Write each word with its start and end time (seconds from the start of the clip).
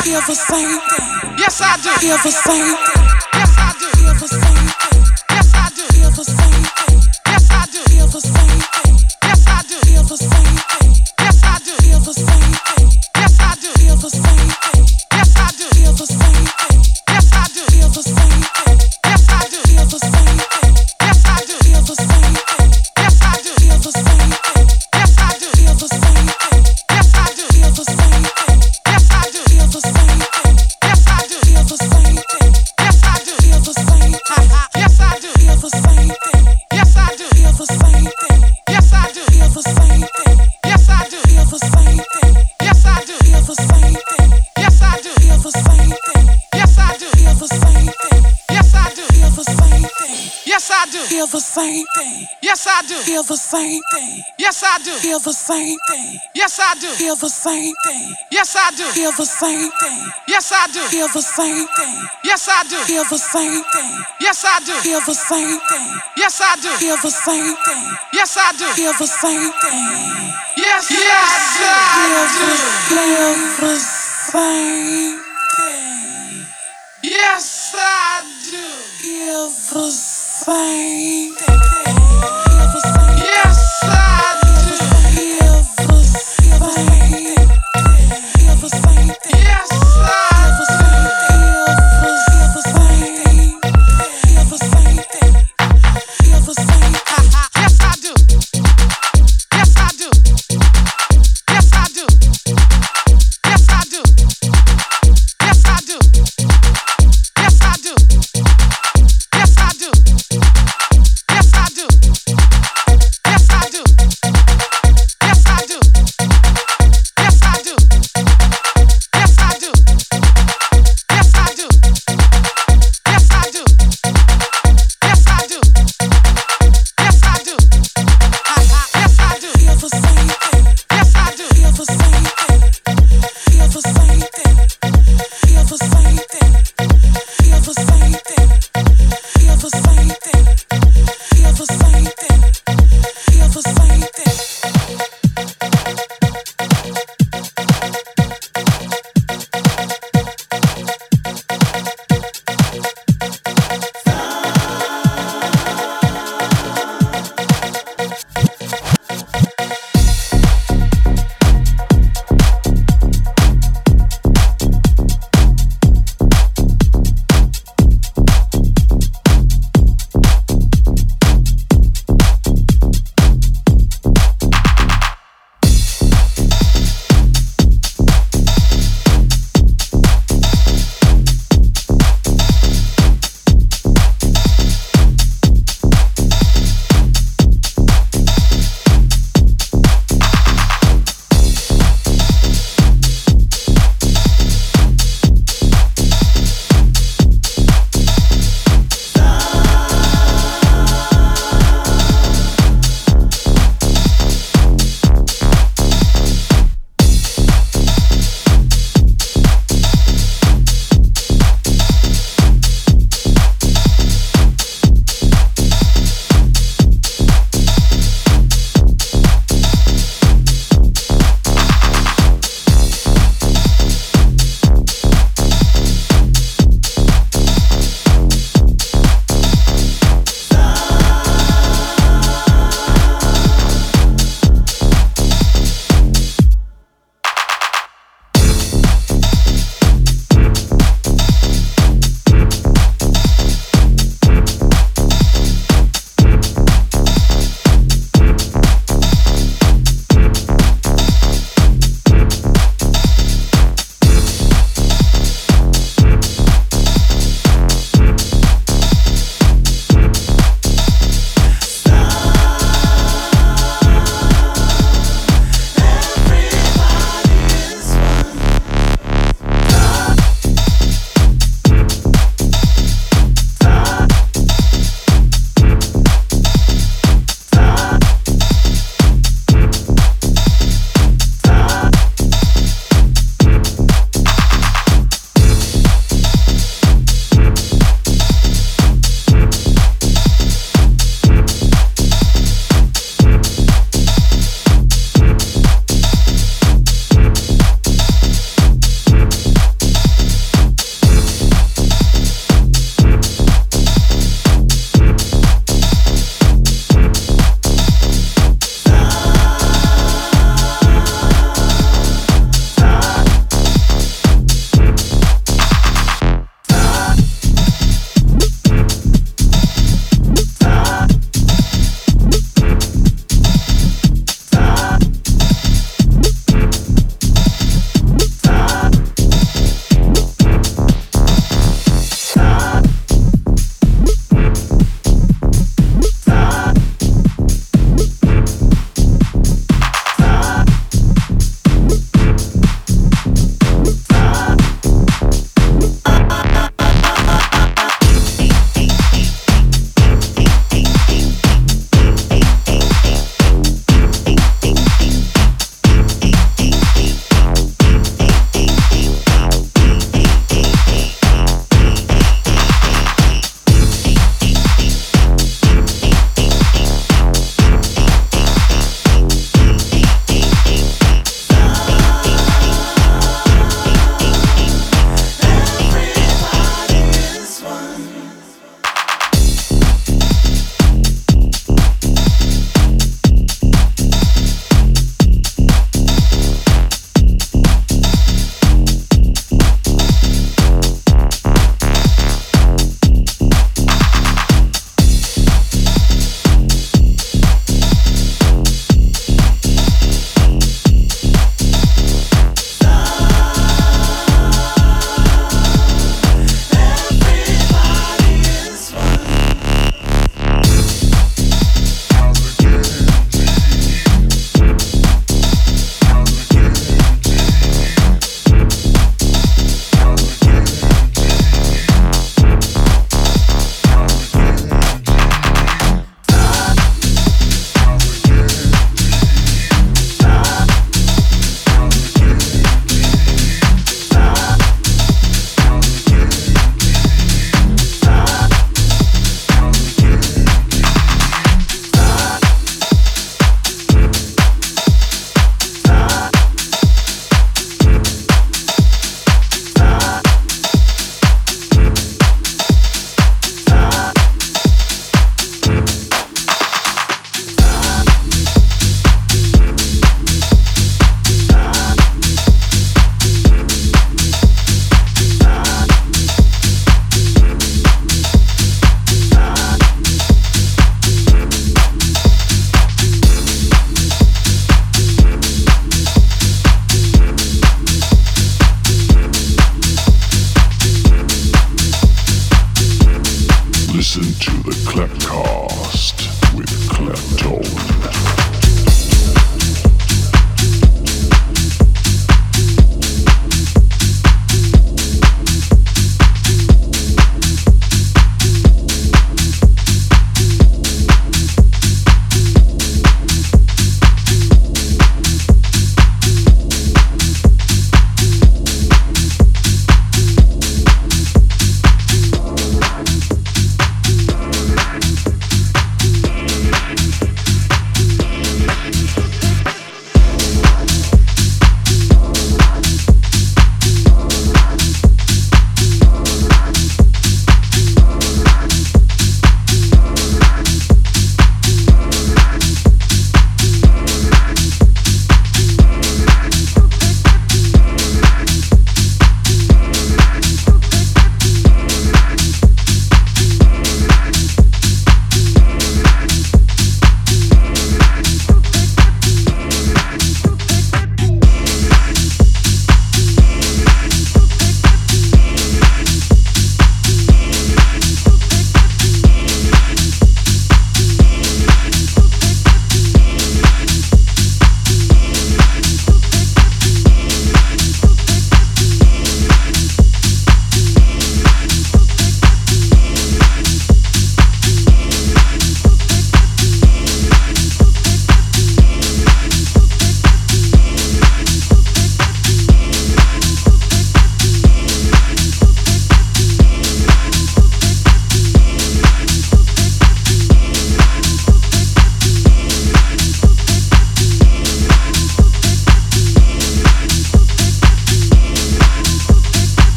do. 0.00 0.20
Give. 0.34 0.80
Yes, 1.36 1.60
I 1.60 1.76
do. 1.82 1.90
Give 2.00 2.24
a. 2.24 3.01
do. 54.84 54.92
Feel 54.98 55.18
the 55.20 55.32
same 55.32 55.78
thing. 55.88 56.20
Yes, 56.34 56.58
I 56.60 56.74
do. 56.74 56.88
Feel 56.98 57.16
the 57.16 57.28
same 57.28 57.74
thing. 57.84 58.14
Yes, 58.30 58.54
I 58.56 58.70
do. 58.76 58.84
Feel 58.90 59.12
the 59.12 59.24
same 59.24 59.70
thing. 59.80 59.98
Yes, 60.28 60.52
I 60.52 60.66
do. 60.72 60.80
Feel 60.90 61.08
the 61.08 61.22
same 61.22 61.66
thing. 61.76 61.94
Yes, 62.24 62.48
I 62.48 62.62
do. 62.68 62.78
Feel 62.86 63.04
the 63.08 63.18
same 63.18 63.62
thing. 63.72 63.92
Yes, 64.20 64.44
I 64.44 64.58
do. 64.60 64.74
Feel 64.82 65.00
the 65.00 65.14
same 65.14 65.60
thing. 65.70 66.00
Yes, 66.16 66.40
I 66.40 66.56
do. 66.56 66.70
Feel 66.78 66.96
the 67.02 67.10
same 67.10 67.56
thing. 67.64 67.84
Yes, 68.12 68.36
I 68.36 68.52
do. 68.58 68.66
Feel 68.74 68.92
the 68.98 69.06
same 69.06 69.52
thing. 69.62 70.32
Yes, 70.56 70.90
yes, 70.90 71.58
I 71.62 72.26
do. 72.38 72.50
Feel 72.90 73.68
the 73.68 73.78
same 73.78 75.18
thing. 75.56 76.46
Yes, 77.02 77.74
I 77.76 78.22
do. 78.50 78.66
Feel 79.02 79.48
the 79.48 79.90
same 79.90 81.34
thing. 81.36 82.41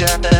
Yeah. 0.00 0.39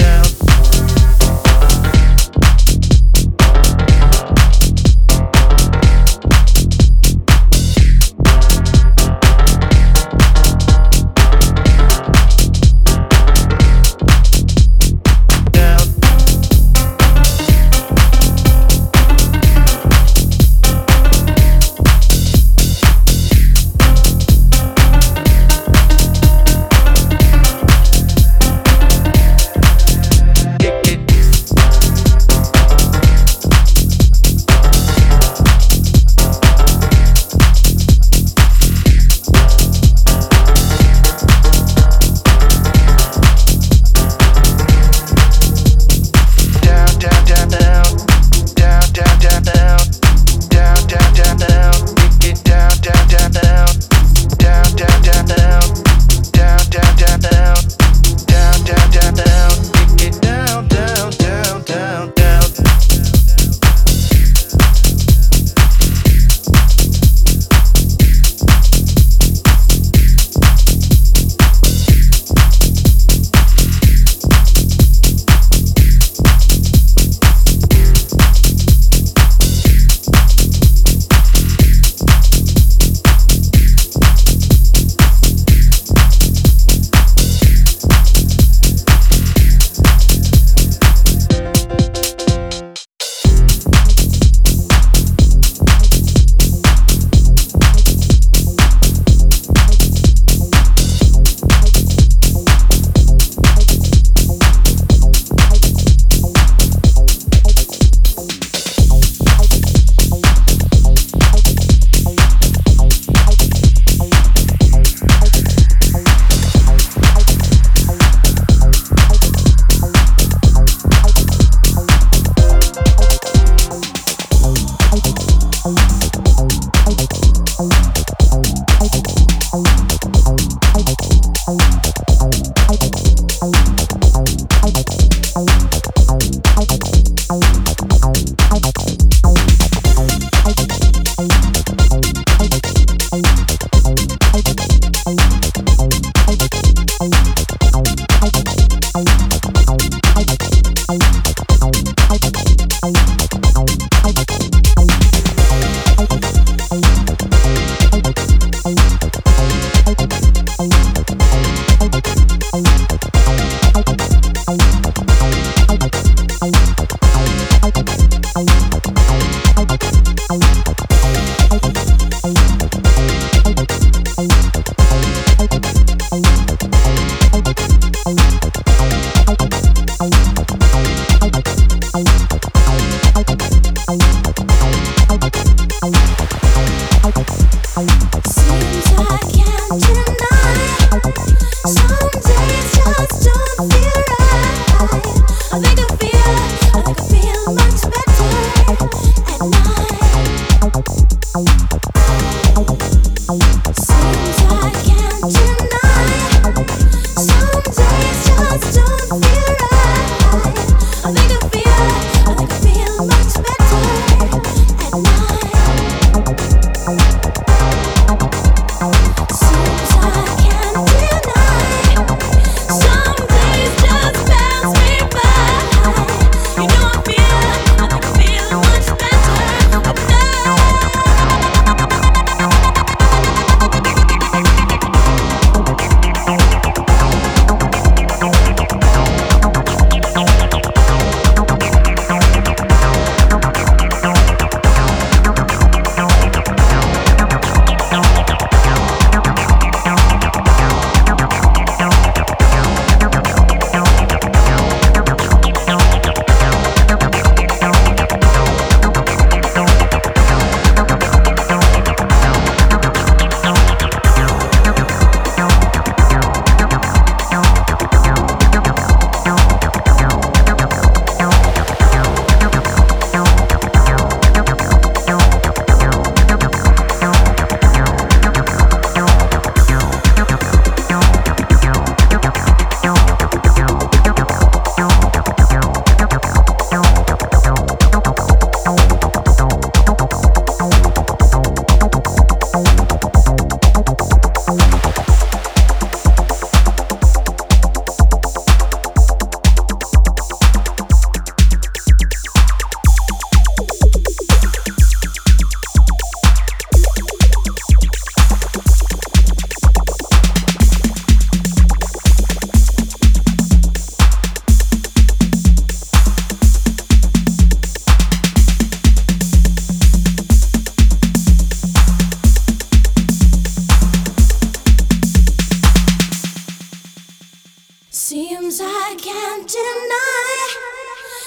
Seems 327.93 328.61
I 328.61 328.95
can't 328.97 329.45
deny. 329.45 330.47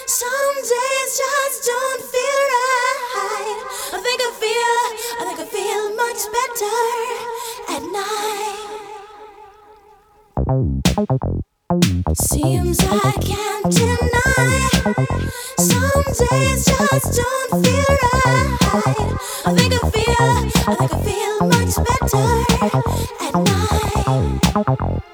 Some 0.06 0.54
days 0.56 1.18
just 1.20 1.66
don't 1.66 2.00
feel 2.00 2.40
right. 2.56 3.60
I 3.92 4.00
think 4.00 4.20
I 4.24 4.32
feel, 4.40 4.88
I 5.20 5.24
think 5.28 5.40
I 5.40 5.44
feel 5.44 5.92
much 5.94 6.24
better 6.32 6.80
at 7.68 7.82
night. 7.92 8.64
Seems 12.16 12.80
I 12.80 13.12
can't 13.20 13.68
deny. 13.70 15.28
Some 15.58 16.02
days 16.16 16.64
just 16.64 17.12
don't 17.20 17.62
feel 17.62 17.92
right. 18.24 18.56
I 19.44 19.52
think 19.52 19.72
I 19.74 19.78
feel, 19.90 20.16
I 20.66 20.74
think 20.76 20.92
I 20.94 20.98
feel 21.04 21.36
much 21.46 21.76
better 21.84 22.24
at 23.28 23.34
night. 24.96 25.13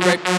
Coast. 0.00 0.31